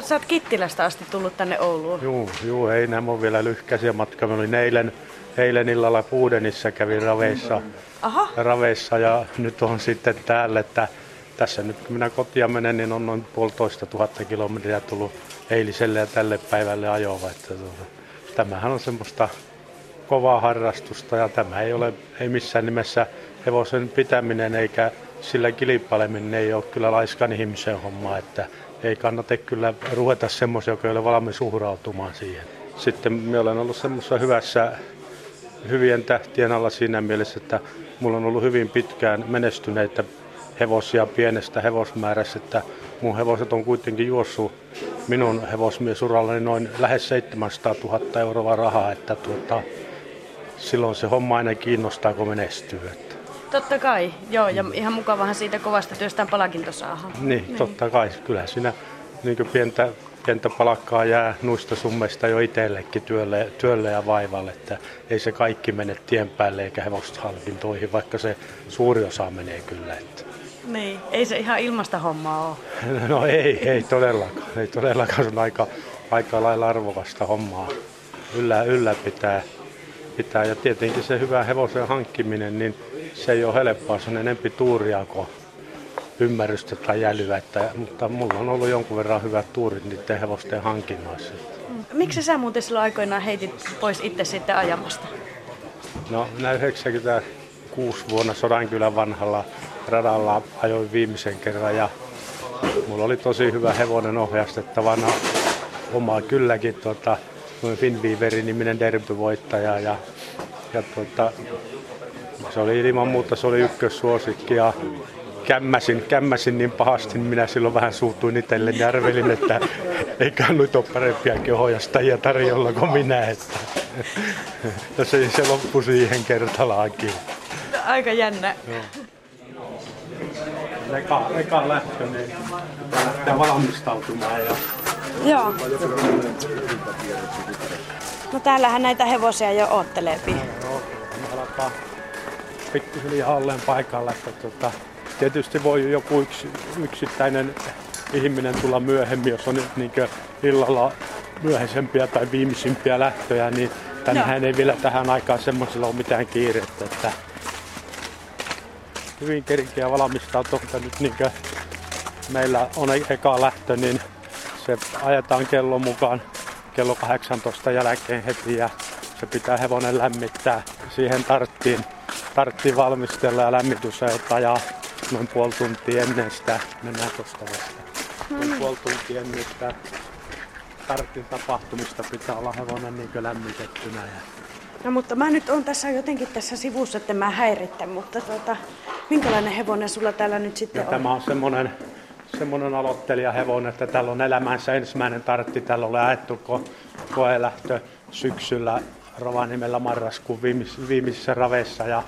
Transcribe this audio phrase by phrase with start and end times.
[0.00, 2.02] sä oot Kittilästä asti tullut tänne Ouluun.
[2.02, 4.28] Juu, juu ei nämä on vielä lyhkäisiä matkaa.
[4.28, 4.92] Mä olin eilen,
[5.36, 7.62] eilen illalla Puudenissa, kävin raveissa,
[8.02, 10.88] Aha, raveissa ja nyt on sitten täällä, että
[11.36, 15.12] tässä nyt kun minä kotia menen, niin on noin puolitoista tuhatta kilometriä tullut
[15.50, 17.30] eiliselle ja tälle päivälle ajoa.
[17.30, 17.84] Että tuota,
[18.36, 19.28] tämähän on semmoista
[20.06, 23.06] kovaa harrastusta ja tämä ei ole ei missään nimessä
[23.46, 28.46] hevosen pitäminen eikä sillä kilpaileminen ei ole kyllä laiskan ihmisen homma, että
[28.82, 32.44] ei kannata kyllä ruveta semmoisia, joka ei ole valmis uhrautumaan siihen.
[32.76, 34.72] Sitten minä olen ollut semmoisessa hyvässä,
[35.68, 37.60] hyvien tähtien alla siinä mielessä, että
[38.00, 40.04] mulla on ollut hyvin pitkään menestyneitä
[40.60, 42.62] hevosia pienestä hevosmäärästä, että
[43.02, 44.52] mun hevoset on kuitenkin juossut
[45.08, 49.62] minun hevosmiesurallani noin lähes 700 000 euroa rahaa, että tuota,
[50.58, 52.80] silloin se homma aina kiinnostaa, kun menestyy.
[53.50, 54.14] Totta kai.
[54.30, 56.98] Joo, ja ihan mukavahan siitä kovasta työstään palkinto saada.
[57.20, 58.10] Niin, totta kai.
[58.24, 58.72] Kyllä siinä
[59.24, 59.88] niin pientä,
[60.26, 64.78] pientä palkkaa jää nuista summeista jo itsellekin työlle, työlle ja vaivalle, että
[65.10, 68.36] ei se kaikki mene tien päälle eikä hevoshalkintoihin, vaikka se
[68.68, 69.94] suuri osa menee kyllä.
[69.94, 70.22] Että.
[70.66, 72.56] Niin, ei se ihan ilmasta hommaa ole.
[73.08, 74.46] No ei, ei todellakaan.
[74.56, 75.66] Ei todellakaan, se on aika,
[76.10, 77.68] aika lailla arvokasta hommaa
[78.34, 79.40] yllä, ylläpitää.
[79.40, 79.57] Pitää.
[80.48, 82.74] Ja tietenkin se hyvä hevosen hankkiminen, niin
[83.14, 85.26] se ei ole helppoa, se on enempi tuuria kuin
[86.20, 87.36] ymmärrystä tai jälyä.
[87.36, 91.32] Että, mutta mulla on ollut jonkun verran hyvät tuurit niiden hevosten hankinnoissa.
[91.92, 95.06] Miksi sä muuten silloin aikoinaan heitit pois itse sitten ajamasta?
[96.10, 99.44] No, minä 96 vuonna Sodankylän vanhalla
[99.88, 101.88] radalla ajoin viimeisen kerran ja
[102.88, 105.06] mulla oli tosi hyvä hevonen ohjastettavana.
[105.92, 107.16] Oma kylläkin tuota,
[107.62, 109.96] noin Finviiveri niminen derbyvoittaja ja,
[110.74, 111.32] ja tuota,
[112.50, 114.72] se oli ilman muuta se oli ykkössuosikki ja
[115.48, 119.60] kämmäsin, kämmäsin niin pahasti, niin minä silloin vähän suutuin itselleni ja arvelin, että
[120.20, 123.26] eiköhän nyt ole parempiakin ohjastajia tarjolla kuin minä.
[123.26, 123.58] Että.
[124.98, 127.10] Ja se, se loppui siihen kertalaakin.
[127.86, 128.54] Aika jännä.
[130.94, 132.34] Eka, eka lähtö, niin
[132.92, 134.40] lähtee valmistautumaan.
[134.40, 134.54] Ja...
[135.24, 135.54] Joo.
[138.32, 140.36] No täällähän näitä hevosia jo ootteleepi.
[140.62, 140.82] Joo,
[141.40, 141.70] alkaa
[142.72, 144.10] pikkuhiljaa olleen paikalla.
[144.10, 144.70] Että tuota,
[145.18, 146.48] tietysti voi joku yksi,
[146.82, 147.54] yksittäinen
[148.12, 149.92] ihminen tulla myöhemmin, jos on nyt niin
[150.42, 150.92] illalla
[151.42, 153.70] myöhäisempiä tai viimeisimpiä lähtöjä, niin
[154.04, 156.84] tänään ei vielä tähän aikaan semmoisella ole mitään kiirettä.
[156.84, 157.12] Että
[159.20, 161.14] hyvin kerkeä valmistautua, nyt niin
[162.28, 164.00] meillä on e- eka lähtö, niin
[164.68, 166.22] se ajetaan kellon mukaan
[166.74, 168.70] kello 18 jälkeen heti ja
[169.20, 170.62] se pitää hevonen lämmittää.
[170.90, 171.84] Siihen tarttiin,
[172.34, 174.00] tarttiin valmistella ja lämmitys
[174.40, 174.56] ja
[175.12, 176.60] noin puoli tuntia ennen sitä.
[176.82, 177.82] Mennään tuosta vasta.
[178.30, 179.74] Noin puoli tuntia ennen sitä
[180.88, 184.00] tarttin tapahtumista pitää olla hevonen niin lämmitettynä.
[184.00, 184.20] Ja
[184.84, 188.56] No mutta mä nyt on tässä jotenkin tässä sivussa, että mä häirittä, mutta tuota,
[189.10, 190.90] minkälainen hevonen sulla täällä nyt sitten ja on?
[190.90, 191.70] tämä on semmoinen,
[192.38, 195.60] semmoinen aloittelijahevonen, että täällä on elämänsä ensimmäinen tartti.
[195.60, 196.68] Täällä on ajettu ko-
[197.14, 198.80] koelähtö syksyllä
[199.18, 202.02] Rovaniemellä marraskuun viimeis- viimeisissä raveissa ja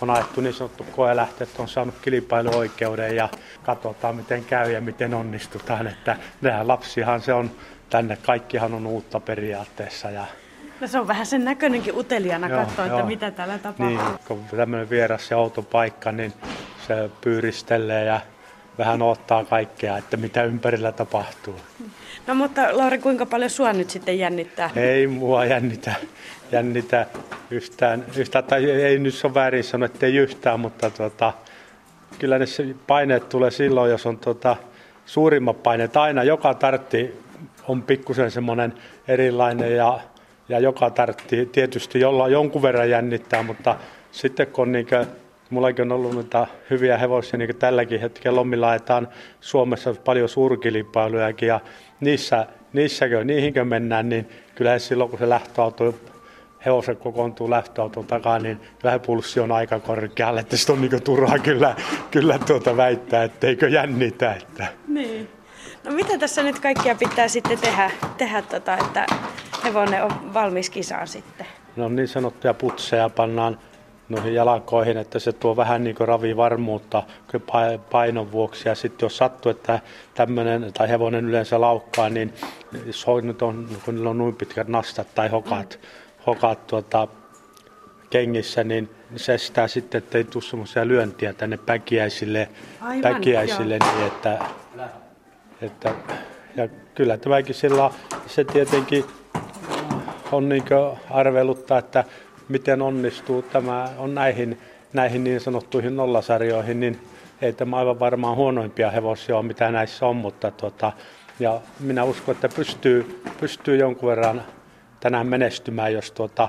[0.00, 3.28] on ajettu niin sanottu koelähtö, että on saanut kilpailuoikeuden ja
[3.62, 5.86] katsotaan miten käy ja miten onnistutaan.
[5.86, 7.50] Että nämä lapsihan se on
[7.90, 10.24] tänne, kaikkihan on uutta periaatteessa ja
[10.80, 13.06] No se on vähän sen näköinenkin uteliaana Joo, katsoa, että joo.
[13.06, 13.86] mitä täällä tapahtuu.
[13.86, 16.32] Niin, kun tämmöinen vieras ja outo paikka, niin
[16.86, 18.20] se pyyristelee ja
[18.78, 21.56] vähän ottaa kaikkea, että mitä ympärillä tapahtuu.
[22.26, 24.70] No mutta Lauri, kuinka paljon sua nyt sitten jännittää?
[24.76, 25.94] Ei mua jännitä,
[26.52, 27.06] jännitä
[27.50, 31.32] yhtään, yhtään, tai ei nyt se on väärin sanoa, että ei yhtään, mutta tota,
[32.18, 32.44] kyllä ne
[32.86, 34.56] paineet tulee silloin, jos on tota,
[35.06, 35.96] suurimmat paineet.
[35.96, 37.22] Aina joka tartti
[37.68, 38.74] on pikkusen semmoinen
[39.08, 40.00] erilainen ja,
[40.48, 43.76] ja joka tartti tietysti jolla jonkun verran jännittää, mutta
[44.10, 45.06] sitten kun on niinkö,
[45.52, 49.08] mullakin on ollut noita hyviä hevosia, niin kuin tälläkin hetkellä lomilla ajetaan
[49.40, 51.60] Suomessa paljon suurkilpailujakin ja
[52.00, 55.94] niissä, niissäkö, niihinkö mennään, niin kyllä silloin kun se lähtöauto
[56.66, 61.38] hevosen kokoontuu lähtöauton takaa, niin vähän pulssi on aika korkealle, että sitten on niin turhaa
[61.38, 61.76] kyllä,
[62.10, 64.34] kyllä tuota väittää, etteikö jännitä.
[64.34, 64.66] Että.
[64.88, 65.28] Niin.
[65.84, 69.06] No mitä tässä nyt kaikkia pitää sitten tehdä, tehdä tota, että
[69.64, 71.46] hevonen on valmis kisaan sitten?
[71.76, 73.58] No niin sanottuja putseja pannaan
[74.12, 77.02] noihin jalkoihin, että se tuo vähän niin ravivarmuutta
[77.36, 78.68] pa- painon vuoksi.
[78.68, 79.80] Ja sitten jos sattuu, että
[80.14, 82.32] tämmöinen tai hevonen yleensä laukkaa, niin
[83.06, 85.78] on, nyt on, kun niillä on noin pitkät nastat tai hokat,
[86.26, 87.08] hokat tuota,
[88.10, 92.48] kengissä, niin se estää sitten, että ei tule semmoisia lyöntiä tänne päkiäisille,
[92.80, 94.38] Aivan, päkiäisille niin että,
[95.62, 95.94] että
[96.56, 97.90] ja kyllä tämäkin sillä
[98.26, 99.04] se tietenkin
[100.32, 100.64] on niin
[101.10, 102.04] arveluttaa, että
[102.48, 104.60] miten onnistuu tämä on näihin,
[104.92, 107.00] näihin niin sanottuihin nollasarjoihin, niin
[107.42, 110.92] ei tämä aivan varmaan huonoimpia hevosia ole, mitä näissä on, mutta tuota,
[111.40, 114.42] ja minä uskon, että pystyy, pystyy jonkun verran
[115.00, 116.48] tänään menestymään, jos tuota,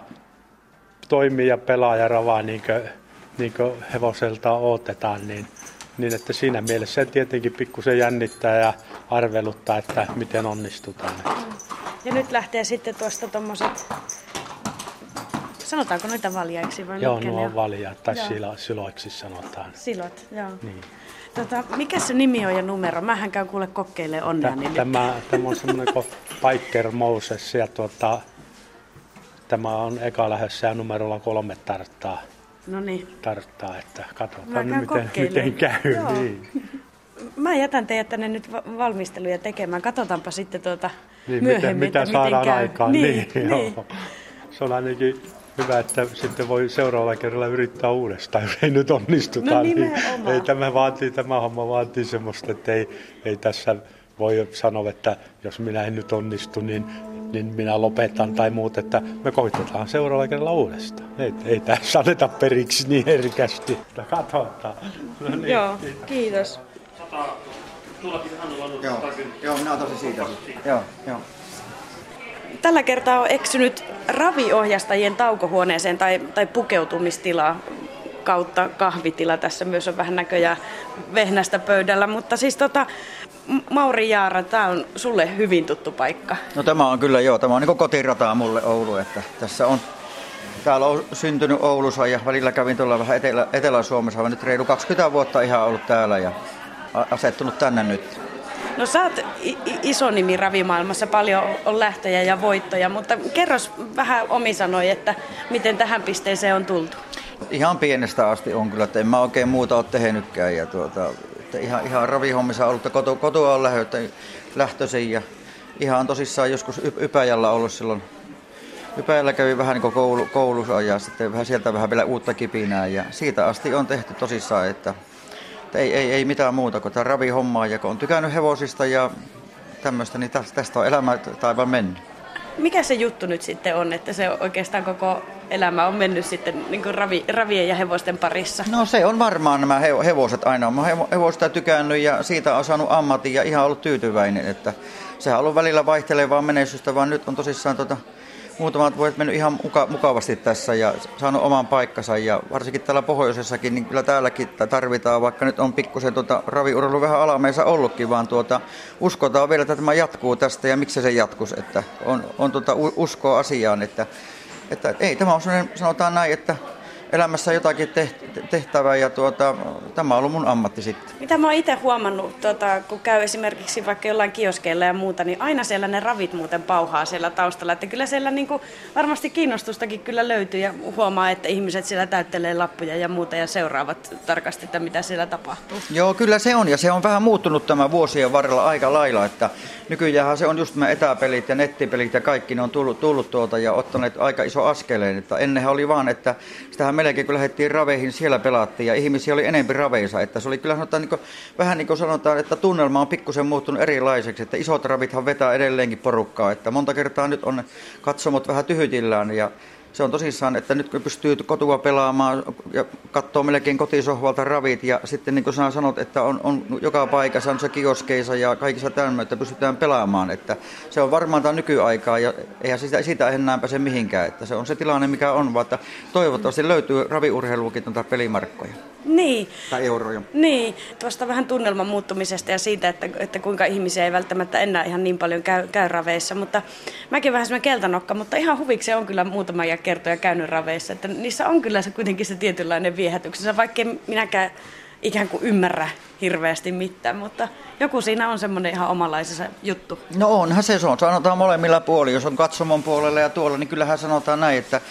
[1.09, 2.81] toimii ja pelaa ja ravaa niin kuin,
[3.37, 5.47] niin kuin hevoselta odotetaan, niin,
[5.97, 8.73] niin että siinä mielessä se tietenkin pikkusen jännittää ja
[9.09, 11.13] arveluttaa, että miten onnistutaan.
[12.05, 13.87] Ja nyt lähtee sitten tuosta tuommoiset,
[15.73, 19.71] sanotaanko noita valjaiksi vai Joo, nuo on valjaat, tai silo, siloiksi sanotaan.
[19.73, 20.49] Silot, joo.
[20.63, 20.81] Niin.
[21.35, 23.01] Tota, mikä se nimi on ja numero?
[23.01, 24.53] Mähän käyn kuule kokkeille onnea.
[24.75, 26.05] Tämä, tämä on semmoinen kuin
[26.41, 28.21] Piker Moses ja tuota,
[29.47, 32.21] tämä on eka lähdössä ja numerolla kolme tarttaa.
[32.67, 33.07] No niin.
[33.21, 35.93] Tarttaa, että katsotaan nyt miten, miten käy.
[35.95, 36.13] Joo.
[36.13, 36.49] Niin.
[37.35, 39.81] Mä jätän teidät tänne nyt valmisteluja tekemään.
[39.81, 40.89] Katsotaanpa sitten tuota
[41.27, 42.63] niin, myöhemmin, mitä, mitä saadaan miten käy.
[42.63, 42.91] aikaan.
[42.91, 43.75] Niin, niin, niin.
[44.51, 45.21] Se on ainakin
[45.57, 49.53] hyvä, että sitten voi seuraavalla kerralla yrittää uudestaan, jos ei nyt onnistuta.
[49.53, 49.91] No, niin
[50.27, 52.89] ei, tämä, vaatii, tämä homma vaatii semmoista, että ei,
[53.25, 53.75] ei tässä
[54.19, 56.85] voi sanoa, että jos minä en nyt onnistu, niin,
[57.31, 61.09] niin minä lopetan tai muut, että me koitetaan seuraavalla kerralla uudestaan.
[61.19, 63.77] Ei, ei tässä anneta periksi niin herkästi.
[64.09, 64.75] Katsotaan.
[65.19, 66.59] No niin, Joo, kiitos.
[68.83, 69.13] Joo,
[69.43, 70.25] joo, minä otan siitä.
[70.65, 71.21] Joo, joo.
[72.63, 77.55] Tällä kertaa on eksynyt raviohjastajien taukohuoneeseen tai, tai pukeutumistila
[78.23, 79.37] kautta kahvitila.
[79.37, 80.57] Tässä myös on vähän näköjään
[81.13, 82.85] vehnästä pöydällä, mutta siis tota,
[83.69, 86.35] Mauri Jaara, tämä on sulle hyvin tuttu paikka.
[86.55, 89.79] No tämä on kyllä joo, tämä on niin kotirataa mulle Oulu, että tässä on
[90.63, 94.19] Täällä on syntynyt Oulussa ja välillä kävin tuolla vähän Etelä, Etelä-Suomessa.
[94.19, 96.31] Olen nyt reilu 20 vuotta ihan ollut täällä ja
[97.11, 98.19] asettunut tänne nyt.
[98.77, 99.19] No sä oot
[99.83, 105.15] iso nimi ravimaailmassa, paljon on lähtöjä ja voittoja, mutta kerros vähän omisanoi, että
[105.49, 106.97] miten tähän pisteeseen on tultu.
[107.51, 110.55] Ihan pienestä asti on kyllä, että en mä oikein muuta ole tehnytkään.
[110.55, 113.63] Ja tuota, että ihan, ihan ravihommissa ollut, että koto, kotoa on
[114.55, 115.21] lähtöisin ja
[115.79, 118.03] ihan tosissaan joskus Ypäjällä ollut silloin
[118.97, 123.03] Ypäjällä kävi vähän niin koulu, koulussa ja sitten vähän sieltä vähän vielä uutta kipinää ja
[123.11, 124.93] siitä asti on tehty tosissaan, että
[125.79, 129.09] ei, ei, ei mitään muuta kuin tämä ravihommaa ja kun on tykännyt hevosista ja
[129.81, 131.97] tämmöistä, niin tästä on elämä taivaan mennyt.
[132.57, 136.83] Mikä se juttu nyt sitten on, että se oikeastaan koko elämä on mennyt sitten niin
[136.83, 138.63] kuin ravi, ravien ja hevosten parissa?
[138.71, 140.71] No se on varmaan nämä hevoset aina.
[140.71, 144.47] Mä hevosta tykännyt ja siitä on saanut ammatin ja ihan ollut tyytyväinen.
[144.47, 144.73] Että
[145.19, 147.97] sehän on ollut välillä vaihtelevaa menestystä, vaan nyt on tosissaan tota,
[148.59, 152.17] muutamat vuodet mennyt ihan muka, mukavasti tässä ja saanut oman paikkansa.
[152.17, 157.19] Ja varsinkin täällä pohjoisessakin, niin kyllä täälläkin tarvitaan, vaikka nyt on pikkusen tuota, raviurheilu vähän
[157.19, 158.61] alameissa ollutkin, vaan tuota,
[158.99, 163.39] uskotaan vielä, että tämä jatkuu tästä ja miksi se jatkus, että on, on tuota, uskoa
[163.39, 164.05] asiaan, että,
[164.71, 166.55] että ei, tämä on sellainen, sanotaan näin, että
[167.13, 167.89] elämässä jotakin
[168.49, 169.55] tehtävää ja tuota,
[169.95, 171.15] tämä on ollut mun ammatti sitten.
[171.19, 175.41] Mitä mä oon itse huomannut, tuota, kun käy esimerkiksi vaikka jollain kioskeilla ja muuta, niin
[175.41, 177.73] aina siellä ne ravit muuten pauhaa siellä taustalla.
[177.73, 178.61] Että kyllä siellä niin kuin,
[178.95, 184.15] varmasti kiinnostustakin kyllä löytyy ja huomaa, että ihmiset siellä täyttelee lappuja ja muuta ja seuraavat
[184.25, 185.77] tarkasti, että mitä siellä tapahtuu.
[185.91, 189.49] Joo, kyllä se on ja se on vähän muuttunut tämä vuosien varrella aika lailla, että
[189.89, 193.57] nykyään se on just nämä etäpelit ja nettipelit ja kaikki ne on tullut, tullut tuolta
[193.57, 195.17] ja ottaneet aika iso askeleen.
[195.17, 196.35] Että ennenhän oli vaan, että
[196.71, 200.21] sitähän melkein kun lähdettiin raveihin, siellä pelattiin ja ihmisiä oli enempi raveissa.
[200.21, 201.21] Että se oli kyllä sanotaan, niin kuin,
[201.57, 205.97] vähän niin kuin sanotaan, että tunnelma on pikkusen muuttunut erilaiseksi, että isot ravithan vetää edelleenkin
[205.97, 206.51] porukkaa.
[206.51, 207.63] Että monta kertaa nyt on
[208.01, 209.51] katsomot vähän tyhytillään ja
[209.93, 214.99] se on tosissaan, että nyt kun pystyy kotua pelaamaan ja katsoo melkein kotisohvalta ravit ja
[215.03, 218.89] sitten niin kuin sä sanot, että on, on joka paikassa, on se kioskeissa ja kaikissa
[218.89, 220.31] tämmöistä, että pystytään pelaamaan.
[220.31, 220.55] Että
[220.89, 224.27] se on varmaan tämä nykyaikaa ja eihän sitä, siitä enää pääse mihinkään.
[224.27, 225.79] Että se on se tilanne, mikä on, vaan että
[226.13, 228.92] toivottavasti löytyy raviurheiluukin tuota pelimarkkoja.
[229.05, 229.47] Niin.
[229.69, 230.21] Tai euroja.
[230.33, 235.03] Niin, tuosta vähän tunnelman muuttumisesta ja siitä, että, että kuinka ihmisiä ei välttämättä enää ihan
[235.03, 236.35] niin paljon käy, käy raveissa.
[236.35, 236.61] Mutta
[237.09, 240.93] mäkin vähän semmoinen keltanokka, mutta ihan huviksi on kyllä muutamia kertoja käynyt raveissa.
[240.93, 244.51] Että niissä on kyllä se kuitenkin se tietynlainen viehätyksensä, vaikka minäkään
[245.01, 245.89] ikään kuin ymmärrä
[246.23, 247.47] hirveästi mitään, mutta
[247.79, 249.99] joku siinä on semmoinen ihan omanlaisensa juttu.
[250.17, 250.99] No onhan se, se on.
[250.99, 252.15] Sanotaan molemmilla puolilla.
[252.15, 254.81] Jos on katsomon puolella ja tuolla, niin kyllähän sanotaan näin, että,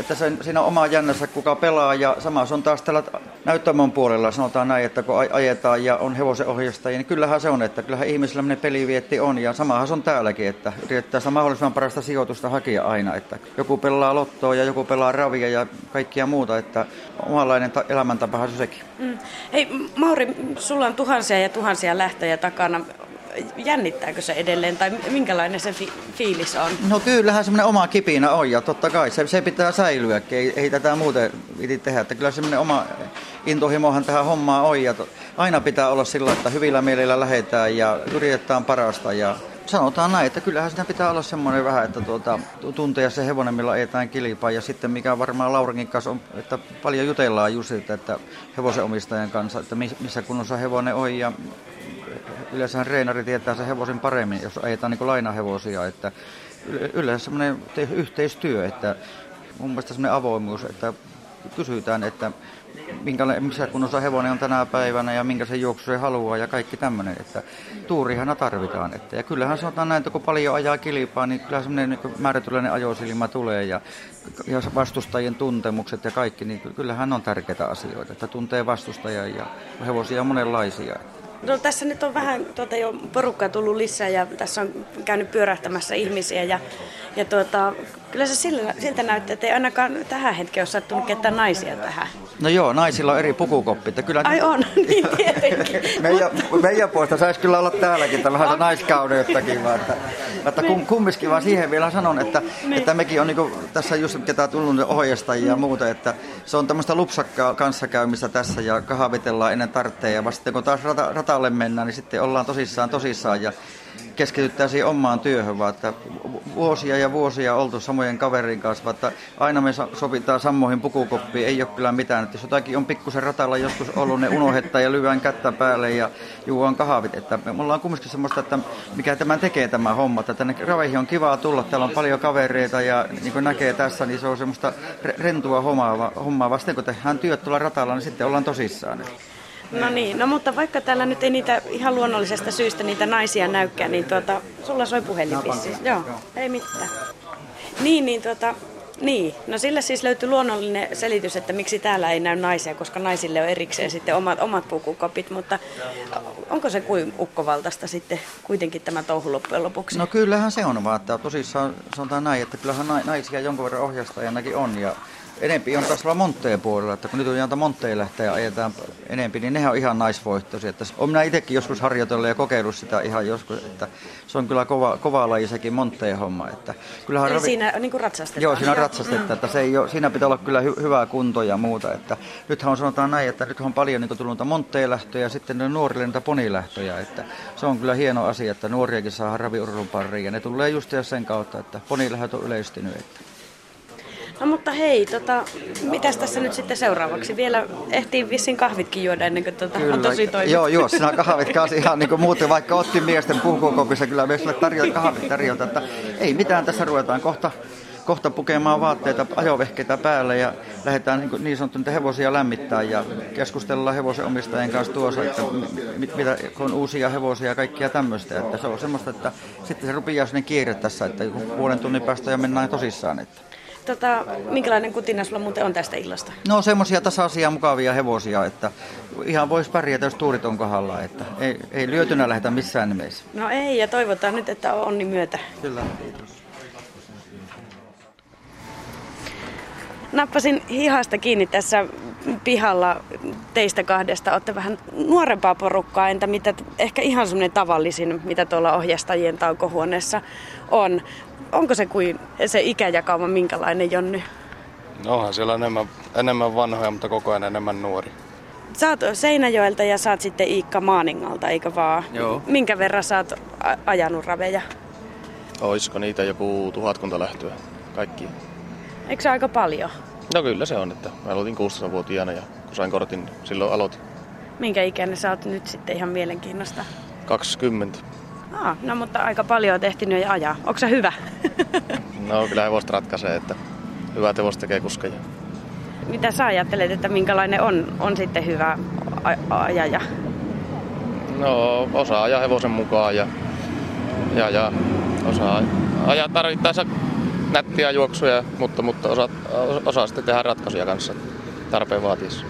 [0.00, 1.94] että sen, siinä on oma jännässä, kuka pelaa.
[1.94, 3.02] Ja sama se on taas tällä
[3.44, 4.30] näyttämön puolella.
[4.30, 8.08] Sanotaan näin, että kun ajetaan ja on hevosen ohjastajia, niin kyllähän se on, että kyllähän
[8.08, 9.38] ihmisillä pelivietti on.
[9.38, 13.14] Ja samahan se on täälläkin, että yrittää sitä mahdollisimman parasta sijoitusta hakea aina.
[13.14, 16.58] Että joku pelaa lottoa ja joku pelaa ravia ja kaikkia muuta.
[16.58, 16.86] Että
[17.26, 18.82] omanlainen ta- elämäntapahan se sekin.
[18.98, 19.18] Mm.
[19.52, 22.80] Hei Mauri, sulla on tuhansia ja tuhansia lähtöjä takana.
[23.56, 26.72] jännittääkö se edelleen tai minkälainen se fi- fiilis on?
[26.88, 30.70] No kyllähän semmoinen oma kipinä on ja totta kai se, se pitää säilyäkin, ei, ei
[30.70, 32.00] tätä muuten piti tehdä.
[32.00, 32.86] Että kyllä semmoinen oma
[33.46, 38.00] intohimohan tähän hommaan on ja to, aina pitää olla sillä, että hyvillä mielillä lähdetään ja
[38.14, 42.38] yritetään parasta ja sanotaan näin, että kyllähän siinä pitää olla semmoinen vähän, että tuota,
[42.74, 44.50] tuntea se hevonen, millä ajetaan kilpaa.
[44.50, 48.18] Ja sitten mikä varmaan Laurankin kanssa on, että paljon jutellaan just siitä, että
[48.56, 51.14] hevosen omistajan kanssa, että missä kunnossa hevonen on.
[51.14, 51.32] Ja
[52.52, 55.86] yleensä reenari tietää sen hevosen paremmin, jos ajetaan niin lainahevosia.
[55.86, 56.12] Että
[56.92, 58.96] yleensä semmoinen yhteistyö, että
[59.58, 60.92] mun mielestä semmoinen avoimuus, että
[61.56, 62.32] kysytään, että
[63.02, 66.76] minkälainen, missä kunnossa hevonen on tänä päivänä ja minkä se juoksu se haluaa ja kaikki
[66.76, 67.16] tämmöinen.
[67.20, 67.42] Että
[67.86, 68.94] tuurihana tarvitaan.
[68.94, 72.72] Että, ja kyllähän sanotaan näin, että kun paljon ajaa kilpaa, niin kyllä semmoinen niin määrätyläinen
[72.72, 73.80] ajosilma tulee ja,
[74.46, 79.46] ja vastustajien tuntemukset ja kaikki, niin kyllähän on tärkeitä asioita, että tuntee vastustajan ja
[79.86, 80.96] hevosia on monenlaisia.
[81.42, 85.94] No, tässä nyt on vähän tuota, jo porukkaa tullut lisää ja tässä on käynyt pyörähtämässä
[85.94, 86.60] ihmisiä ja,
[87.16, 87.72] ja tuota,
[88.12, 92.08] kyllä se sillä, siltä näyttää, että ei ainakaan tähän hetkeen ole sattunut ketään naisia tähän.
[92.40, 93.92] No joo, naisilla on eri pukukoppi.
[93.92, 94.20] Kyllä...
[94.24, 95.82] Ai on, niin tietenkin.
[96.02, 96.30] meidän,
[96.62, 99.96] meidän puolesta saisi kyllä olla täälläkin tällaista naiskaudeuttakin, vaan että,
[100.46, 102.72] että kum, kumminkin vaan siihen vielä sanon, että, niin.
[102.72, 106.14] että mekin on niin tässä just ketä tullut ohjeistajia ja muuta, että
[106.44, 111.12] se on tämmöistä lupsakkaa kanssakäymistä tässä ja kahvitellaan ennen tartteja ja vasta kun taas rata,
[111.12, 113.52] ratalle mennään, niin sitten ollaan tosissaan tosissaan ja
[114.16, 115.92] keskityttäisiin omaan työhön, vaan että
[116.54, 121.70] vuosia ja vuosia oltu samojen kaverin kanssa, että aina me sovitaan samoihin pukukoppiin, ei ole
[121.76, 122.24] kyllä mitään.
[122.24, 126.10] Että jos jotakin on pikkusen ratalla joskus ollut, ne unohdetaan ja lyön kättä päälle ja
[126.46, 127.14] juon kahvit.
[127.14, 128.58] Että me ollaan kumminkin semmoista, että
[128.96, 132.80] mikä tämän tekee tämä homma, että tänne raveihin on kivaa tulla, täällä on paljon kavereita
[132.80, 134.72] ja niin kuin näkee tässä, niin se on semmoista
[135.18, 136.50] rentua hommaa, hommaa.
[136.50, 139.04] Vasta kun tehdään työt tuolla ratalla, niin sitten ollaan tosissaan.
[139.72, 143.92] No niin, no mutta vaikka täällä nyt ei niitä ihan luonnollisesta syystä niitä naisia näykään,
[143.92, 146.02] niin tuota, sulla soi puhelin Joo, Joo,
[146.36, 146.88] ei mitään.
[147.80, 148.54] Niin, niin tuota,
[149.00, 153.42] niin, no sillä siis löytyy luonnollinen selitys, että miksi täällä ei näy naisia, koska naisille
[153.42, 155.58] on erikseen sitten omat, omat pukukopit, mutta
[156.50, 159.98] onko se kuin ukkovaltaista sitten kuitenkin tämä touhu loppujen lopuksi?
[159.98, 164.56] No kyllähän se on vaan, että tosissaan sanotaan näin, että kyllähän naisia jonkun verran ohjastajanakin
[164.56, 164.96] on ja
[165.42, 168.72] enempi on taas Montteen puolella, että kun nyt on janta Montteen lähtee ja ajetaan
[169.08, 170.70] enempi, niin nehän on ihan naisvoittoisia.
[170.70, 173.88] Että on minä itsekin joskus harjoitellut ja kokeillut sitä ihan joskus, että
[174.26, 176.48] se on kyllä kova, kova laji sekin Montteen homma.
[176.48, 176.74] Että
[177.06, 177.44] kyllähän Eli ravi...
[177.44, 178.42] siinä niin kuin ratsastetaan?
[178.42, 179.32] Joo, siinä on ratsastetaan, mm.
[179.32, 181.92] että se ei ole, siinä pitää olla kyllä hy, hyvää kuntoa ja muuta.
[181.92, 182.16] Että
[182.48, 185.68] nythän on sanotaan näin, että nyt on paljon niin tullut Montteen lähtöjä ja sitten ne
[185.68, 187.00] nuorille niitä ponilähtöjä.
[187.00, 187.24] Että
[187.56, 191.24] se on kyllä hieno asia, että nuoriakin saa raviurun pariin ja ne tulee just sen
[191.24, 192.96] kautta, että ponilähtö on yleistynyt.
[192.96, 193.31] Että
[194.40, 195.44] No mutta hei, tota,
[195.82, 197.36] mitäs tässä nyt sitten seuraavaksi?
[197.36, 199.94] Vielä ehtii vissiin kahvitkin juoda ennen kuin tota, kyllä.
[199.94, 200.54] on tosi toimittu.
[200.54, 204.38] Joo, joo, sinä kahvit kanssa ihan niin kuin muuten, vaikka otti miesten puhukokopissa, kyllä me
[204.38, 205.82] sille tarjo, kahvit tarjota, että
[206.18, 207.50] ei mitään tässä ruvetaan kohta
[208.04, 214.24] kohta pukemaan vaatteita, ajovehkeitä päälle ja lähdetään niin, niin sanottu hevosia lämmittää ja keskustellaan hevosen
[214.24, 215.42] omistajien kanssa tuossa, että
[215.96, 218.38] mit, mitä, kun on uusia hevosia ja kaikkia tämmöistä.
[218.38, 219.32] Että se on semmoista, että
[219.64, 221.24] sitten se rupeaa sinne kiire tässä, että
[221.56, 223.18] puolen tunnin päästä jo mennään tosissaan.
[223.18, 223.40] Että.
[223.86, 226.32] Tota, minkälainen kutina sulla muuten on tästä illasta?
[226.48, 228.70] No semmoisia tasaisia, mukavia hevosia, että
[229.24, 231.02] ihan voisi pärjätä, jos tuurit on kohdalla.
[231.02, 233.24] Että ei, ei lyötynä lähetä missään nimessä.
[233.34, 235.38] No ei, ja toivotaan nyt, että on onni myötä.
[235.62, 236.42] Kyllä, kiitos.
[240.12, 241.86] Nappasin hihasta kiinni tässä
[242.44, 243.04] pihalla
[243.54, 244.32] teistä kahdesta.
[244.32, 250.20] Olette vähän nuorempaa porukkaa, entä mitä, ehkä ihan semmoinen tavallisin, mitä tuolla ohjastajien taukohuoneessa
[250.70, 251.02] on
[251.52, 254.22] onko se kuin se ikäjakauma minkälainen, Jonny?
[255.04, 258.12] No onhan siellä enemmän, enemmän vanhoja, mutta koko ajan enemmän nuori.
[258.72, 262.04] Sä oot Seinäjoelta ja saat sitten Iikka Maaningalta, eikö vaan?
[262.12, 262.42] Joo.
[262.46, 263.32] Minkä verran sä oot
[263.86, 264.60] ajanut raveja?
[265.60, 267.52] Olisiko niitä joku tuhatkunta lähtöä
[267.94, 268.28] kaikki?
[269.08, 269.90] Eikö se aika paljon?
[270.34, 274.00] No kyllä se on, että mä aloitin 16-vuotiaana ja kun sain kortin, silloin aloitin.
[274.58, 276.84] Minkä ikäinen sä oot nyt sitten ihan mielenkiinnosta?
[277.26, 277.98] 20.
[278.52, 280.56] Ah, no mutta aika paljon on tehty jo ajaa.
[280.64, 281.12] Onko se hyvä?
[282.28, 283.54] no kyllä hevosta ratkaisee, että
[284.14, 285.14] hyvä hevosta tekee kuskeja.
[286.06, 288.78] Mitä sä ajattelet, että minkälainen on, on sitten hyvä
[289.50, 290.00] ajaja?
[291.38, 293.26] No osaa ajaa hevosen mukaan ja,
[294.34, 294.72] ja, ja
[295.26, 295.62] osaa
[296.06, 296.86] ajaa tarvittaessa
[297.52, 299.28] nättiä juoksuja, mutta, mutta osaa,
[299.86, 301.14] osaa sitten tehdä ratkaisuja kanssa
[301.70, 302.46] tarpeen vaatiessa.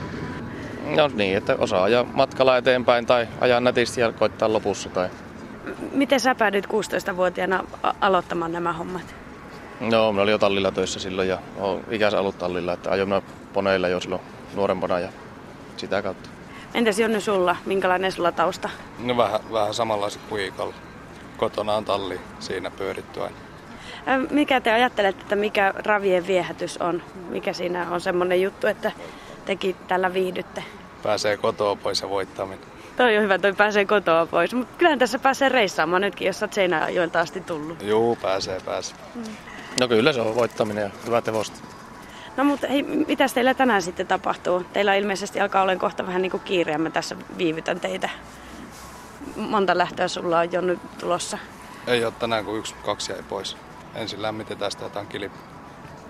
[0.97, 5.09] No niin, että osaa ajaa matkalla eteenpäin tai ajaa nätisti ja koittaa lopussa tai
[5.93, 7.65] Miten sä päädyit 16-vuotiaana
[8.01, 9.15] aloittamaan nämä hommat?
[9.81, 13.89] No, mä olin jo tallilla töissä silloin ja olen ikänsä ollut tallilla, että ajoin poneilla
[13.89, 14.23] jo silloin
[14.55, 15.09] nuorempana ja
[15.77, 16.31] sitä kautta.
[16.75, 18.71] Entäs Jonny sulla, minkälainen sulla tausta?
[18.99, 20.75] No vähän, vähän samanlaiset kuin Iikalla.
[21.37, 23.37] Kotona on talli, siinä pyöritty aina.
[24.31, 27.03] Mikä te ajattelette, että mikä ravien viehätys on?
[27.29, 28.93] Mikä siinä on semmoinen juttu, että
[29.45, 30.65] tekin tällä viihdytte?
[31.03, 32.65] Pääsee kotoa pois ja voittaminen.
[32.97, 34.55] Toi on hyvä, toi pääsee kotoa pois.
[34.55, 37.83] Mutta kyllähän tässä pääsee reissaamaan nytkin, jos olet Seinäjoelta asti tullut.
[37.83, 38.97] Juu, pääsee, pääsee.
[39.15, 39.23] Mm.
[39.81, 41.57] No kyllä se on voittaminen ja hyvä tevosta.
[42.37, 44.65] No mutta hei, mitä teillä tänään sitten tapahtuu?
[44.73, 48.09] Teillä ilmeisesti alkaa olla kohta vähän niin kuin kiireä, mä tässä viivytän teitä.
[49.37, 51.39] Monta lähtöä sulla on jo nyt tulossa?
[51.87, 53.57] Ei ole tänään, kun yksi, kaksi jäi pois.
[53.95, 55.39] Ensin lämmitetään sitä jotain kilpaa.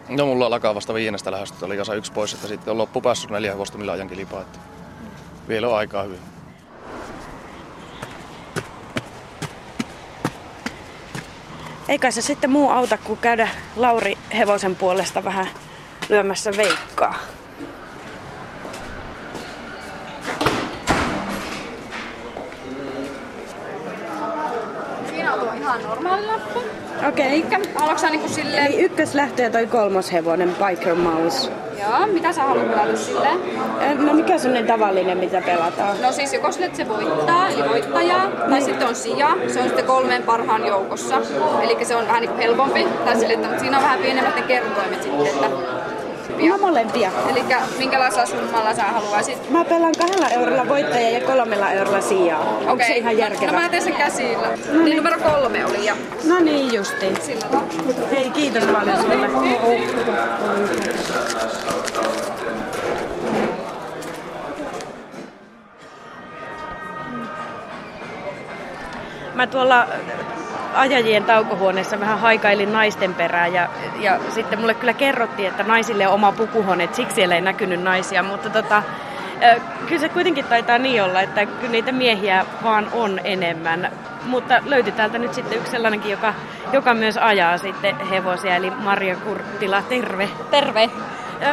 [0.09, 3.53] No mulla alkaa vasta viidestä lähdöstä, oli kasa yksi pois, että sitten on loppupäässä neljä
[3.53, 4.41] hevosta, millä ajan kilpaa.
[4.41, 4.59] Että
[5.49, 6.32] vielä on aikaa hyvin.
[11.89, 15.47] Eikä se sitten muu auta, kuin käydä Lauri Hevosen puolesta vähän
[16.09, 17.15] lyömässä veikkaa.
[25.11, 26.63] Siinä on tuo ihan normaali lappu.
[27.09, 27.45] Okei.
[27.45, 27.61] Okay.
[27.75, 28.67] Haluatko niinku silleen...
[28.67, 31.51] Eli ykköslähtö ja toi kolmoshevonen, Biker Mouse.
[31.83, 33.39] Joo, mitä sä haluat pelata silleen?
[34.07, 36.03] No mikä on tavallinen, mitä pelataan?
[36.03, 38.65] No siis joko sille, että se voittaa, eli voittajaa, tai niin.
[38.65, 41.21] sitten on sija, se on sitten kolmeen parhaan joukossa.
[41.63, 44.43] Eli se on vähän niin helpompi, tai sille, että, mutta siinä on vähän pienemmät ne
[44.43, 45.82] kertoimet sitten, että
[46.49, 46.59] molempia.
[46.59, 47.11] No molempia.
[47.31, 47.45] Eli
[47.79, 49.51] minkälaisella summalla sä haluaisit?
[49.51, 52.41] Mä pelaan kahdella eurolla voittaja ja kolmella eurolla sijaa.
[52.41, 52.69] Okay.
[52.69, 53.53] Onko se ihan järkevää?
[53.53, 54.49] No mä teen sen käsillä.
[54.49, 54.85] No niin.
[54.85, 55.97] niin numero kolme oli ja...
[56.29, 57.15] No niin justi.
[57.21, 57.61] Sillä
[58.11, 59.29] Hei kiitos paljon sulle.
[69.35, 69.87] Mä tuolla
[70.75, 73.69] ajajien taukohuoneessa vähän haikailin naisten perään ja,
[74.01, 77.83] ja sitten mulle kyllä kerrottiin, että naisille on oma pukuhuone, että siksi siellä ei näkynyt
[77.83, 78.83] naisia, mutta tota,
[79.87, 83.93] kyllä se kuitenkin taitaa niin olla, että kyllä niitä miehiä vaan on enemmän.
[84.25, 86.35] Mutta löytyi täältä nyt sitten yksi sellainenkin, joka,
[86.73, 90.29] joka myös ajaa sitten hevosia, eli Maria Kurttila, terve.
[90.51, 90.91] Terve.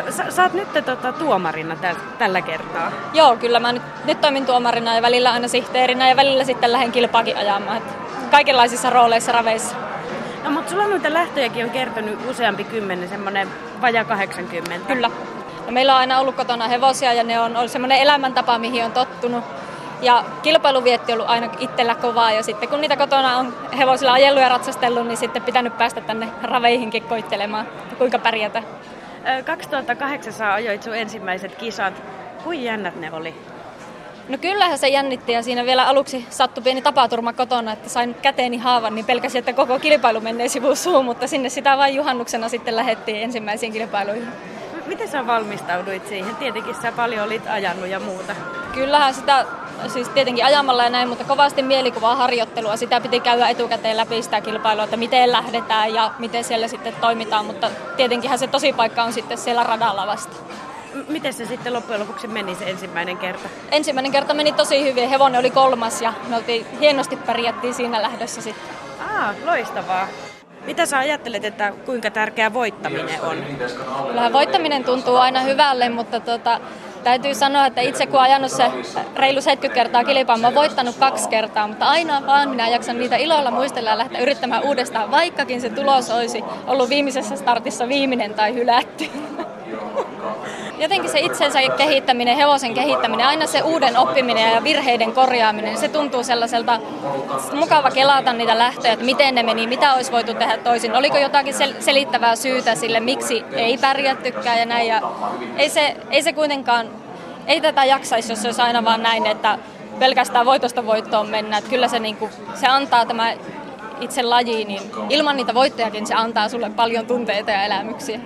[0.09, 2.91] Sä, sä oot nyt tota, tuomarina täl, tällä kertaa.
[3.13, 6.91] Joo, kyllä mä nyt, nyt toimin tuomarina ja välillä aina sihteerinä ja välillä sitten lähden
[6.91, 7.77] kilpaakin ajamaan.
[7.77, 7.93] Että
[8.29, 9.75] kaikenlaisissa rooleissa raveissa.
[10.43, 13.47] No mutta sulla noita lähtöjäkin on kertonut useampi kymmenen, semmoinen
[13.81, 14.87] vaja 80.
[14.87, 15.11] Kyllä.
[15.65, 18.91] No, meillä on aina ollut kotona hevosia ja ne on ollut semmoinen elämäntapa, mihin on
[18.91, 19.43] tottunut.
[20.01, 24.43] Ja kilpailuvietti on ollut aina itsellä kovaa ja sitten kun niitä kotona on hevosilla ajellut
[24.43, 28.63] ja ratsastellut, niin sitten pitänyt päästä tänne raveihinkin koittelemaan, kuinka pärjätä.
[29.45, 31.93] 2008 sä ajoit sun ensimmäiset kisat.
[32.43, 33.35] Kuin jännät ne oli?
[34.29, 38.57] No kyllähän se jännitti ja siinä vielä aluksi sattui pieni tapaturma kotona, että sain käteeni
[38.57, 42.75] haavan, niin pelkäsin, että koko kilpailu menee sivuun suun, mutta sinne sitä vain juhannuksena sitten
[42.75, 44.27] lähettiin ensimmäisiin kilpailuihin.
[44.85, 46.35] Miten sä valmistauduit siihen?
[46.35, 48.35] Tietenkin sä paljon olit ajanut ja muuta.
[48.73, 49.45] Kyllähän sitä,
[49.87, 52.77] siis tietenkin ajamalla ja näin, mutta kovasti mielikuvaa harjoittelua.
[52.77, 57.45] Sitä piti käydä etukäteen läpi sitä kilpailua, että miten lähdetään ja miten siellä sitten toimitaan,
[57.45, 60.35] mutta tietenkinhän se tosi paikka on sitten siellä radalla vasta.
[61.07, 63.49] Miten se sitten loppujen lopuksi meni se ensimmäinen kerta?
[63.71, 65.09] Ensimmäinen kerta meni tosi hyvin.
[65.09, 68.75] Hevonen oli kolmas ja me oltiin hienosti pärjättiin siinä lähdössä sitten.
[68.99, 70.07] Ah, loistavaa.
[70.65, 73.37] Mitä sä ajattelet, että kuinka tärkeä voittaminen on?
[74.07, 76.59] Kyllähän voittaminen tuntuu aina hyvälle, mutta tota,
[77.03, 78.71] täytyy sanoa, että itse kun ajanut se
[79.15, 83.15] reilu 70 kertaa kilpaan, mä oon voittanut kaksi kertaa, mutta aina vaan minä jaksan niitä
[83.15, 88.53] ilolla muistella ja lähteä yrittämään uudestaan, vaikkakin se tulos olisi ollut viimeisessä startissa viimeinen tai
[88.53, 89.09] hylätty.
[90.79, 96.23] jotenkin se itsensä kehittäminen, hevosen kehittäminen, aina se uuden oppiminen ja virheiden korjaaminen, se tuntuu
[96.23, 96.79] sellaiselta
[97.53, 100.95] mukava kelata niitä lähtöjä, että miten ne meni, mitä olisi voitu tehdä toisin.
[100.95, 104.87] Oliko jotakin sel- selittävää syytä sille, miksi ei pärjättykään ja näin.
[104.87, 105.01] Ja
[105.57, 106.89] ei, se, ei se kuitenkaan,
[107.47, 109.59] ei tätä jaksaisi, jos se olisi aina vaan näin, että
[109.99, 111.57] pelkästään voitosta voittoon mennä.
[111.57, 113.33] Että kyllä se, niin kuin, se antaa tämä
[114.01, 118.19] itse laji, niin ilman niitä voittojakin se antaa sulle paljon tunteita ja elämyksiä.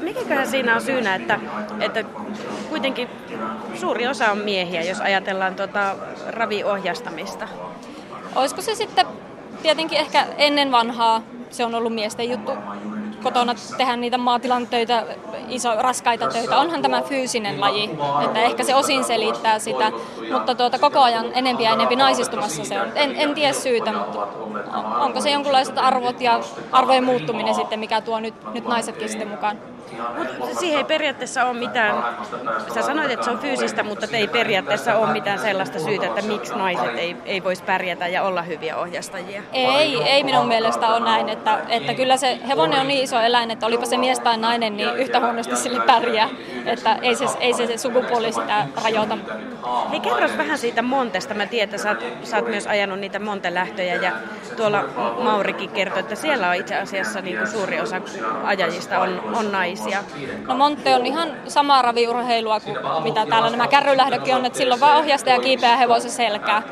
[0.00, 1.40] Mikäköhän siinä on syynä, että,
[1.80, 2.04] että
[2.68, 3.08] kuitenkin
[3.74, 7.48] suuri osa on miehiä, jos ajatellaan tuota raviohjastamista?
[8.34, 9.06] Olisiko se sitten
[9.62, 12.52] tietenkin ehkä ennen vanhaa se on ollut miesten juttu
[13.22, 15.04] kotona tehdä niitä maatilan töitä,
[15.48, 16.56] iso, raskaita töitä.
[16.56, 17.90] Onhan tämä fyysinen laji,
[18.24, 19.92] että ehkä se osin selittää sitä,
[20.32, 22.88] mutta tuota, koko ajan enempi ja enempi naisistumassa se on.
[22.94, 24.28] En, en tiedä syytä, mutta
[25.00, 26.40] onko se jonkunlaiset arvot ja
[26.72, 29.58] arvojen muuttuminen sitten, mikä tuo nyt, nyt naisetkin sitten mukaan?
[30.38, 32.04] Mutta siihen ei periaatteessa ole mitään,
[32.74, 36.54] sä sanoit, että se on fyysistä, mutta ei periaatteessa ole mitään sellaista syytä, että miksi
[36.54, 39.42] naiset ei, ei voisi pärjätä ja olla hyviä ohjastajia.
[39.52, 43.50] Ei, ei minun mielestä ole näin, että, että kyllä se hevonen on niin iso eläin,
[43.50, 46.28] että olipa se mies tai nainen, niin yhtä huonosti sille pärjää.
[46.66, 49.18] että ei se, ei se, se sukupuoli sitä rajoita.
[49.90, 51.34] Hei kerros vähän siitä Montesta.
[51.34, 54.12] Mä tiedän, että sä oot, sä oot myös ajanut niitä Montelähtöjä ja
[54.56, 54.84] tuolla
[55.22, 58.00] Maurikin kertoi, että siellä on itse asiassa niin kuin suuri osa
[58.44, 59.85] ajajista on, on naisia.
[60.46, 64.98] No Monte on ihan samaa raviurheilua kuin mitä täällä nämä kärrylähdökin on, että silloin vaan
[64.98, 66.62] ohjastaja kiipeää hevosen selkää.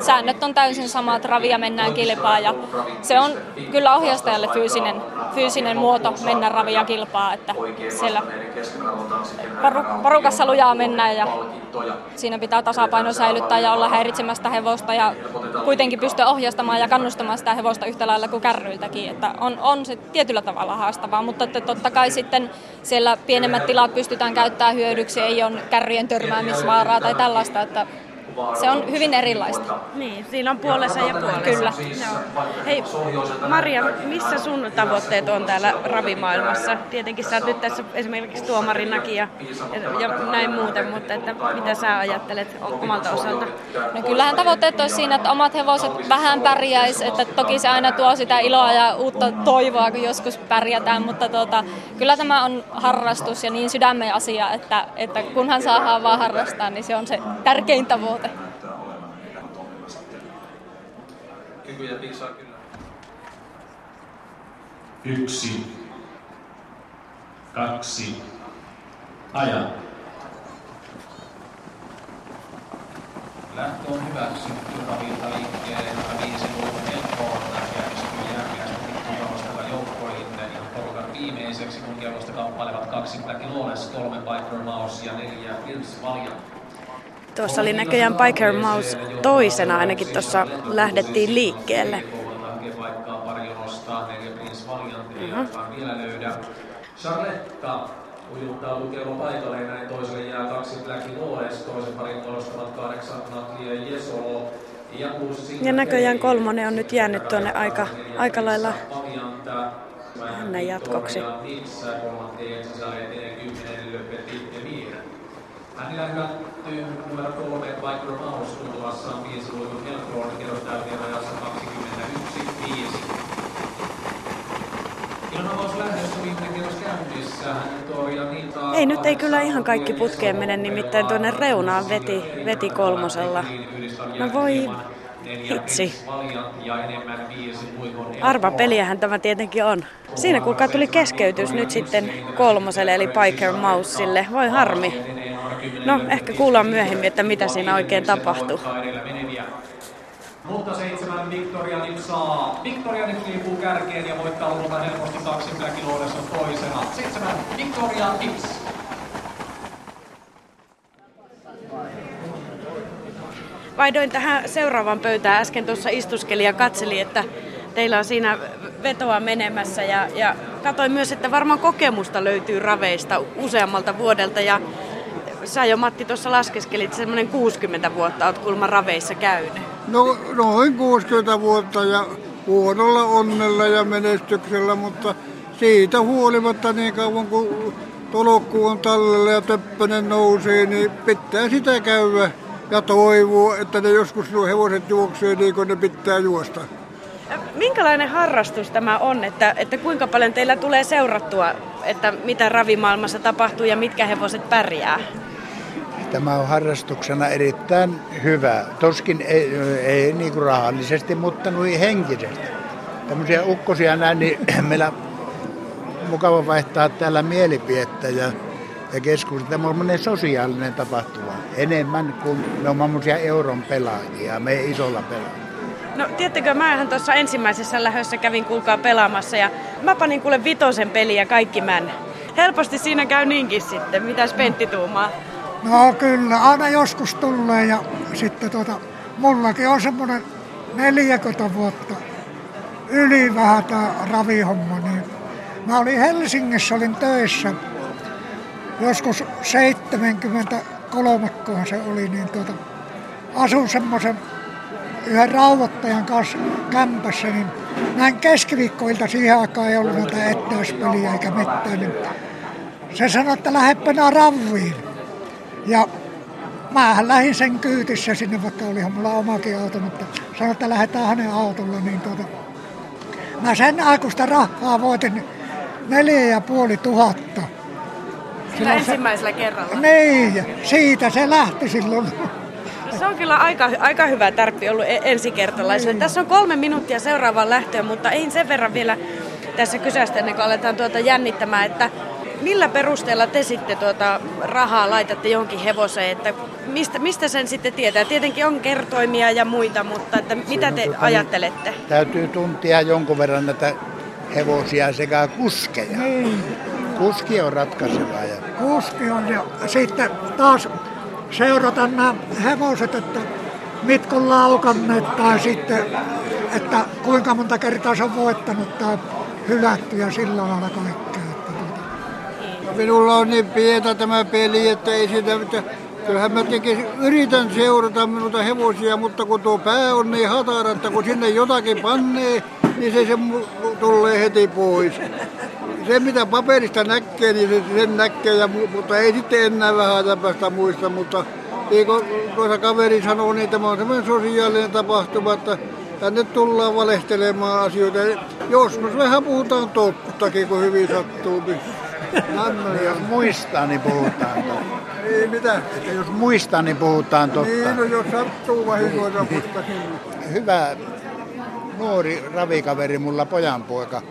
[0.00, 2.54] Säännöt on täysin samat, ravia mennään kilpaa ja
[3.02, 3.30] se on
[3.70, 5.02] kyllä ohjastajalle fyysinen,
[5.34, 7.54] fyysinen muoto mennä ravia kilpaa, että
[7.88, 8.22] siellä
[10.02, 11.26] parukassa lujaa mennään ja
[12.16, 15.14] siinä pitää tasapaino säilyttää ja olla häiritsemästä hevosta ja
[15.64, 19.10] kuitenkin pystyä ohjastamaan ja kannustamaan sitä hevosta yhtä lailla kuin kärryiltäkin.
[19.10, 22.50] Että on, on se tietyllä tavalla haastavaa, mutta että totta kai sitten
[22.82, 27.86] siellä pienemmät tilat pystytään käyttämään hyödyksi, ei ole kärryjen törmäämisvaaraa tai tällaista, että
[28.60, 29.74] se on hyvin erilaista.
[29.94, 31.40] Niin, siinä on puolensa ja puolensa.
[31.40, 31.72] Kyllä.
[31.78, 32.44] Joo.
[32.66, 32.84] Hei,
[33.48, 36.76] Maria, missä sun tavoitteet on täällä ravimaailmassa?
[36.90, 39.28] Tietenkin sä oot nyt tässä esimerkiksi tuomarinakin ja,
[40.00, 43.46] ja näin muuten, mutta että mitä sä ajattelet omalta osalta?
[43.94, 48.16] No kyllähän tavoitteet olisi siinä, että omat hevoset vähän pärjäis, että toki se aina tuo
[48.16, 51.64] sitä iloa ja uutta toivoa, kun joskus pärjätään, mutta tuota,
[51.98, 56.84] kyllä tämä on harrastus ja niin sydämen asia, että, että kunhan saadaan vaan harrastaa, niin
[56.84, 58.25] se on se tärkein tavoite.
[61.76, 62.56] Kykyjä piksaa kyllä.
[65.04, 65.76] Yksi.
[67.52, 68.22] Kaksi.
[69.32, 69.70] Aja.
[73.56, 75.90] Lähtö on hyväksytty ravinta liikkeelle,
[76.22, 77.42] viisi luokun helppoon
[77.76, 84.62] järjestyy järkeästi pikkujalostella joukkoihin ihan porukan viimeiseksi, kun kellosta kamppailevat kaksi Black Lawless, kolme Biker
[84.64, 86.55] Mouse ja neljä Vince Valiant.
[87.36, 92.02] Tuossa oli näköjään Biker Mouse toisena, ainakin tuossa lähdettiin liikkeelle.
[97.02, 97.88] Charletta
[98.36, 103.68] ujuttautuu kello paikalle ja näin toiselle jää kaksi Black Lawless, toisen parin nostavat kahdeksan Natli
[103.68, 104.50] ja Jesolo.
[104.92, 105.08] Ja,
[105.62, 107.86] ja näköjään kolmonen on nyt jäänyt tuonne aika,
[108.18, 108.72] aika lailla
[110.38, 111.20] hänen jatkoksi.
[115.76, 116.28] Hänellä
[116.70, 121.30] hylätty numero kolme Micro Mouse tuntuvassaan viisi luikun Helford kerrostäytien ajassa
[122.60, 122.72] 21.5.
[125.32, 127.54] Ilmavaus lähdössä viimeinen kierros käynnissä.
[128.74, 133.44] Ei nyt ei kyllä ihan kaikki putkeen mene, nimittäin tuonne reunaan veti, veti kolmosella.
[134.18, 134.70] No voi
[135.50, 135.94] hitsi.
[138.20, 139.84] Arva peliähän tämä tietenkin on.
[140.14, 144.26] Siinä kuulkaa tuli keskeytys nyt sitten kolmoselle eli Piker Mouselle.
[144.32, 145.15] Voi harmi.
[145.84, 148.60] No, ehkä kuullaan myöhemmin, että mitä siinä oikein tapahtuu.
[150.44, 152.60] Mutta seitsemän Victoria saa.
[152.64, 156.82] Victoria nyt liipuu kärkeen ja voittaa luvulta helposti kaksi Black on toisena.
[156.96, 158.44] Seitsemän Victoria Nips.
[163.76, 165.40] Vaihdoin tähän seuraavaan pöytään.
[165.40, 167.24] Äsken tuossa istuskelin ja katselin, että
[167.74, 168.38] teillä on siinä
[168.82, 174.60] vetoa menemässä ja, ja katsoin myös, että varmaan kokemusta löytyy raveista useammalta vuodelta ja
[175.48, 179.52] sä jo Matti tuossa laskeskelit, semmoinen 60 vuotta oot kulma raveissa käynyt.
[179.88, 182.06] No noin 60 vuotta ja
[182.46, 185.14] huonolla onnella ja menestyksellä, mutta
[185.58, 187.74] siitä huolimatta niin kauan kuin
[188.12, 192.30] tolokku on tallella ja töppönen nousee, niin pitää sitä käydä
[192.70, 196.60] ja toivoa, että ne joskus nuo hevoset juoksee niin kuin ne pitää juosta.
[197.54, 201.54] Minkälainen harrastus tämä on, että, että kuinka paljon teillä tulee seurattua,
[201.84, 205.00] että mitä ravimaailmassa tapahtuu ja mitkä hevoset pärjää?
[206.12, 208.64] Tämä on harrastuksena erittäin hyvä.
[208.80, 212.46] Toskin ei, ei niin kuin rahallisesti, mutta noin henkisesti.
[213.08, 214.38] Tämmöisiä ukkosia näin, niin
[214.68, 214.92] meillä
[216.08, 218.32] mukava vaihtaa täällä mielipidettä ja,
[218.92, 219.50] ja keskustella.
[219.50, 225.46] Tämä on sosiaalinen tapahtuma enemmän kuin me olemme euron pelaajia, me isolla pelaajia.
[225.96, 229.50] No tiedättekö, mä tuossa ensimmäisessä lähössä kävin kuulkaa pelaamassa ja
[229.82, 231.92] mä panin kuule vitosen peliä kaikki män.
[232.36, 234.02] Helposti siinä käy niinkin sitten.
[234.02, 235.10] Mitäs Pentti tuumaa?
[235.66, 237.78] No kyllä, aina joskus tulee ja
[238.14, 238.80] sitten tuota,
[239.18, 240.22] mullakin on semmoinen
[240.74, 241.94] 40 vuotta
[242.88, 244.78] yli vähän tämä ravihomma.
[244.78, 245.02] Niin
[245.66, 247.52] mä olin Helsingissä, olin töissä
[248.80, 251.30] joskus 73
[251.68, 252.52] se oli, niin tuota,
[253.34, 254.18] asun semmoisen
[255.06, 256.38] yhden rauhoittajan kanssa
[256.70, 257.46] kämpässä, niin
[257.96, 261.92] näin keskiviikkoilta siihen aikaan ei ollut näitä ettäyspeliä eikä mitään, niin
[262.94, 264.85] se sanoi, että lähdepä ravviin.
[265.66, 265.88] Ja
[266.70, 270.04] mähän lähdin sen kyytissä sinne, vaikka olihan mulla omakin auto, mutta
[270.38, 272.22] sanoin, että lähdetään hänen autolla, niin tuota,
[273.40, 275.24] mä sen aikuista rahaa voitin
[275.88, 277.42] neljä ja puoli tuhatta
[278.58, 279.80] Sillä ensimmäisellä kerralla.
[279.80, 282.06] Niin, siitä se lähti silloin.
[282.98, 285.92] Se on kyllä aika, aika hyvä tärppi ollut e- ensikertalaiselle.
[285.92, 286.00] Niin.
[286.00, 288.96] Tässä on kolme minuuttia seuraavaan lähtöön, mutta ei sen verran vielä
[289.56, 291.90] tässä kysästä ennen kuin aletaan tuota jännittämään, että
[292.46, 296.34] millä perusteella te sitten tuota rahaa laitatte johonkin hevoseen, että
[296.66, 298.04] mistä, mistä sen sitten tietää?
[298.04, 301.74] Tietenkin on kertoimia ja muita, mutta että mitä te tuota, ajattelette?
[301.88, 303.72] Täytyy tuntia jonkun verran näitä
[304.34, 305.98] hevosia sekä kuskeja.
[305.98, 306.56] Niin.
[306.98, 308.18] Kuski on ratkaiseva.
[308.18, 310.68] Ja Kuski on ja sitten taas
[311.30, 313.20] seurata nämä hevoset, että
[313.82, 315.86] mitkä on laukanneet tai sitten,
[316.52, 318.98] että kuinka monta kertaa se on voittanut tai
[319.48, 321.15] hylätty ja sillä lailla kaikkea.
[322.76, 325.62] Minulla on niin pientä tämä peli, että ei sitä, että
[326.06, 330.90] kyllähän mä tekisin, yritän seurata minulta hevosia, mutta kun tuo pää on niin hatara, että
[330.90, 332.42] kun sinne jotakin pannee,
[332.76, 333.18] niin se, se
[333.80, 334.92] tulee heti pois.
[335.86, 340.18] Se mitä paperista näkee, niin se, sen näkee, ja, mu- mutta ei sitten enää vähän
[340.22, 341.24] päästä muista, mutta
[341.70, 345.58] niin kuin tuossa kaveri sanoo, niin tämä on semmoinen sosiaalinen tapahtuma, että
[346.00, 347.98] tänne tullaan valehtelemaan asioita.
[348.50, 351.42] Joskus vähän puhutaan tottakin, kun hyvin sattuu.
[352.12, 354.76] Näin, jos muistaa, niin puhutaan totta.
[355.02, 355.54] Niin, mitä?
[355.54, 357.52] Että jos muistaa, niin puhutaan totta.
[357.52, 359.60] Niin, no jos sattuu vahingoita, mutta
[360.32, 360.76] Hyvä
[361.78, 364.02] nuori ravikaveri, mulla pojanpoika.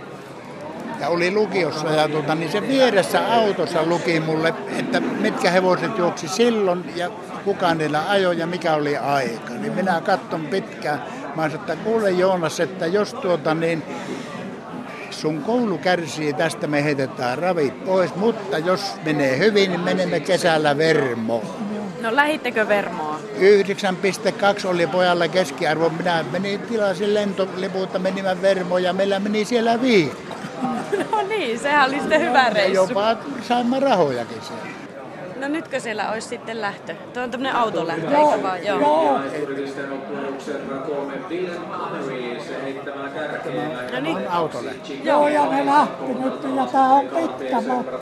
[1.00, 6.28] Ja oli lukiossa ja tuota, niin se vieressä autossa luki mulle, että mitkä hevoset juoksi
[6.28, 7.10] silloin ja
[7.46, 9.54] kuka niillä ajoi ja mikä oli aika.
[9.54, 11.04] Niin minä katson pitkään.
[11.36, 13.84] Mä sanoin, että kuule Joonas, että jos tuota niin
[15.22, 20.78] sun koulu kärsii, tästä me heitetään ravit pois, mutta jos menee hyvin, niin menemme kesällä
[20.78, 21.42] Vermoon.
[22.02, 23.20] No lähittekö Vermoa?
[24.62, 25.90] 9,2 oli pojalla keskiarvo.
[25.90, 30.22] Minä menin tilasin lentoliputta, menimme Vermoon ja meillä meni siellä viikko.
[31.12, 32.74] No niin, sehän oli sitten hyvä Ja reissu.
[32.74, 34.85] jopa saimme rahojakin siellä.
[35.46, 36.96] No nytkö siellä olisi sitten lähtö?
[37.14, 38.66] Tuo on tämmöinen autolähtö, Joo, eikö vaan?
[38.66, 38.82] Joo.
[38.82, 39.20] joo.
[43.94, 44.28] No niin.
[44.32, 44.72] Autolle.
[45.04, 48.00] Joo, ja ne lähti nyt ja tää on pitkä matka.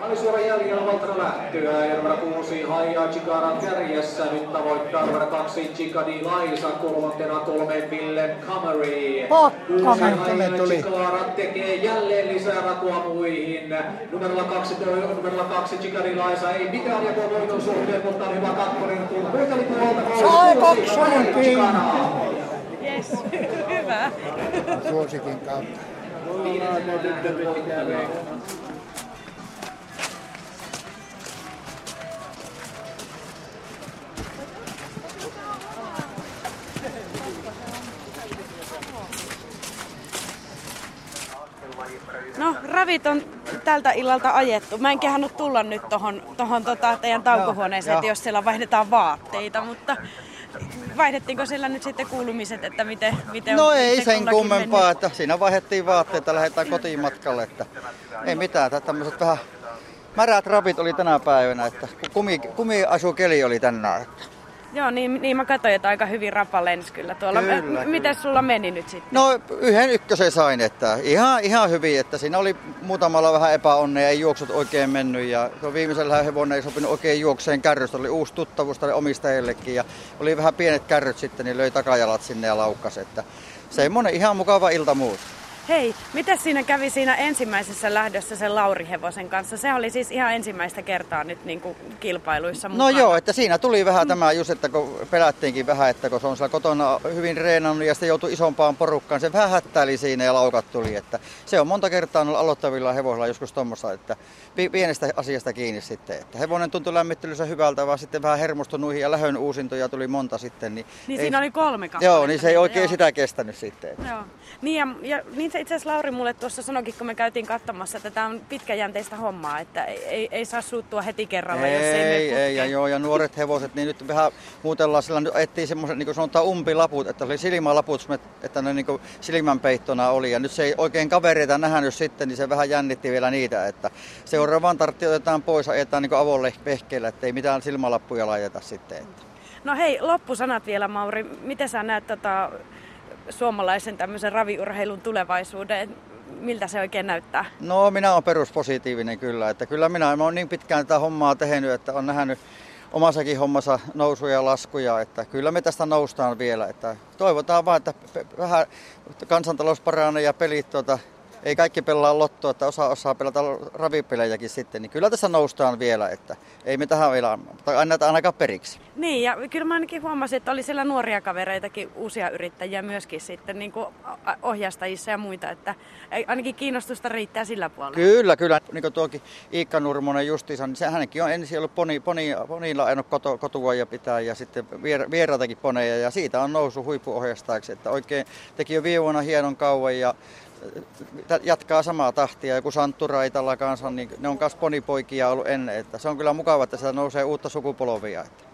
[0.00, 4.24] Maalisuoran jäljellä Valtra lähtöä ja numero kuusi Haija Chikaran kärjessä.
[4.32, 9.26] Nyt tavoittaa numero kaksi Chikadi Laisa, kolmantena kolme Ville Kamari.
[9.28, 10.18] Pakkanen.
[10.18, 13.74] Haija Chikara tekee jälleen lisää rakoa muihin.
[14.12, 14.74] Numerolla kaksi,
[15.16, 18.98] numerolla kaksi Chikadi Laisa ei mitään jakoa voiton suhteen, mutta on hyvä kakkonen.
[18.98, 21.68] Kun voiteli puolta Sai kaksonen kiinni.
[22.82, 23.12] Yes,
[23.80, 24.10] hyvä.
[24.90, 25.62] Suosikin kautta.
[26.26, 26.44] No,
[42.92, 43.22] ravit on
[43.64, 44.78] tältä illalta ajettu.
[44.78, 49.60] Mä en kehannut tulla nyt tohon, tohon tota teidän taukohuoneeseen, että jos siellä vaihdetaan vaatteita,
[49.60, 49.96] mutta
[50.96, 55.04] vaihdettiinko siellä nyt sitten kuulumiset, että miten, miten No on ei sen kummempaa, mennyt?
[55.04, 57.66] että siinä vaihdettiin vaatteita, lähdetään kotiin matkalle, että
[58.24, 59.36] ei mitään, että tämmöiset vähän
[60.16, 64.02] märät rapit oli tänä päivänä, että kumi, kumiasukeli oli tänään.
[64.02, 64.31] Että.
[64.74, 67.40] Joo, niin, niin mä katsoin, että aika hyvin rapa lensi kyllä tuolla.
[67.42, 69.08] Kyllä, M- Miten sulla meni nyt sitten?
[69.12, 74.20] No yhden ykkösen sain, että ihan, ihan hyvin, että siinä oli muutamalla vähän epäonnea, ei
[74.20, 78.94] juoksut oikein mennyt ja viimeisellä hevonen ei sopinut oikein juokseen kärrystä, oli uusi tuttavuus tälle
[78.94, 79.84] omistajillekin ja
[80.20, 83.24] oli vähän pienet kärryt sitten, niin löi takajalat sinne ja laukkas, että
[83.70, 85.20] semmoinen ihan mukava ilta muut.
[85.68, 89.56] Hei, mitä siinä kävi siinä ensimmäisessä lähdössä sen Lauri Hevosen kanssa?
[89.56, 92.98] Se oli siis ihan ensimmäistä kertaa nyt niin kuin kilpailuissa No mukana.
[92.98, 96.36] joo, että siinä tuli vähän tämä just, että kun pelättiinkin vähän, että kun se on
[96.36, 100.64] siellä kotona hyvin reenannut ja sitten joutui isompaan porukkaan, se vähän hättäili siinä ja laukat
[100.72, 104.16] tuli, että se on monta kertaa ollut aloittavilla hevosilla joskus tuommoista, että
[104.54, 109.02] pi- pienestä asiasta kiinni sitten, että hevonen tuntui lämmittelyssä hyvältä, vaan sitten vähän hermostui nuihin
[109.02, 110.74] ja lähön uusintoja tuli monta sitten.
[110.74, 112.16] Niin, Niin ei- siinä oli kolme kappaletta.
[112.16, 112.90] Joo, niin se ei oikein Joo.
[112.90, 113.90] sitä kestänyt sitten.
[114.08, 114.22] Joo.
[114.62, 117.96] Niin, ja, ja niin se itse asiassa Lauri mulle tuossa sanoikin, kun me käytiin katsomassa,
[117.96, 121.92] että tämä on pitkäjänteistä hommaa, että ei, ei, ei saa suuttua heti kerralla, jos ei
[121.92, 122.40] mene Ei, putkeen.
[122.40, 126.06] ei, ja joo, ja nuoret hevoset, niin nyt vähän muutellaan sillä, nyt etsii semmoisen, niin
[126.06, 128.08] kuin sanotaan umpilaput, että oli silmälaput,
[128.42, 132.36] että ne niin kuin silmänpeittona oli, ja nyt se ei oikein kavereita nähnyt sitten, niin
[132.36, 133.90] se vähän jännitti vielä niitä, että
[134.24, 138.98] seuraavaan tartti otetaan pois, ajetaan niin avovehkeillä, että ei mitään silmälappuja laiteta sitten.
[138.98, 139.22] Että.
[139.64, 141.22] No hei, loppusanat vielä Mauri.
[141.22, 142.50] Miten sä näet tota,
[143.30, 145.96] suomalaisen tämmöisen raviurheilun tulevaisuuden?
[146.40, 147.44] Miltä se oikein näyttää?
[147.60, 151.92] No minä olen peruspositiivinen kyllä, että kyllä minä, olen niin pitkään tätä hommaa tehnyt, että
[151.92, 152.38] on nähnyt
[152.92, 157.94] omassakin hommassa nousuja ja laskuja, että kyllä me tästä noustaan vielä, että toivotaan vaan, että
[158.38, 158.66] vähän
[159.28, 160.98] kansantalous paranee ja pelit tuota,
[161.42, 163.40] ei kaikki pelaa lottoa, että osa osaa pelata
[163.74, 168.80] ravipelejäkin sitten, niin kyllä tässä noustaan vielä, että ei me tähän vielä anneta ainakaan periksi.
[168.96, 173.58] Niin, ja kyllä mä ainakin huomasin, että oli siellä nuoria kavereitakin, uusia yrittäjiä myöskin sitten
[173.58, 173.86] niin kuin
[174.42, 175.74] ohjastajissa ja muita, että
[176.26, 177.94] ainakin kiinnostusta riittää sillä puolella.
[177.94, 178.60] Kyllä, kyllä.
[178.72, 182.84] Niin kuin tuokin Iikka Nurmonen justiinsa, niin se hänenkin on ensin ollut poni, poni, ponilla
[182.84, 187.72] ajanut koto, kotua ja pitää ja sitten vier, vieraitakin poneja ja siitä on noussut huippuohjastajaksi,
[187.72, 188.26] että oikein
[188.56, 190.14] teki jo viime vuonna hienon kauan ja
[191.42, 192.54] jatkaa samaa tahtia.
[192.54, 195.76] Joku Santtu Raitalla kanssa, niin ne on myös ponipoikia ollut ennen.
[195.76, 198.20] Että se on kyllä mukava, että sitä nousee uutta sukupolvia.
[198.20, 198.51] Että.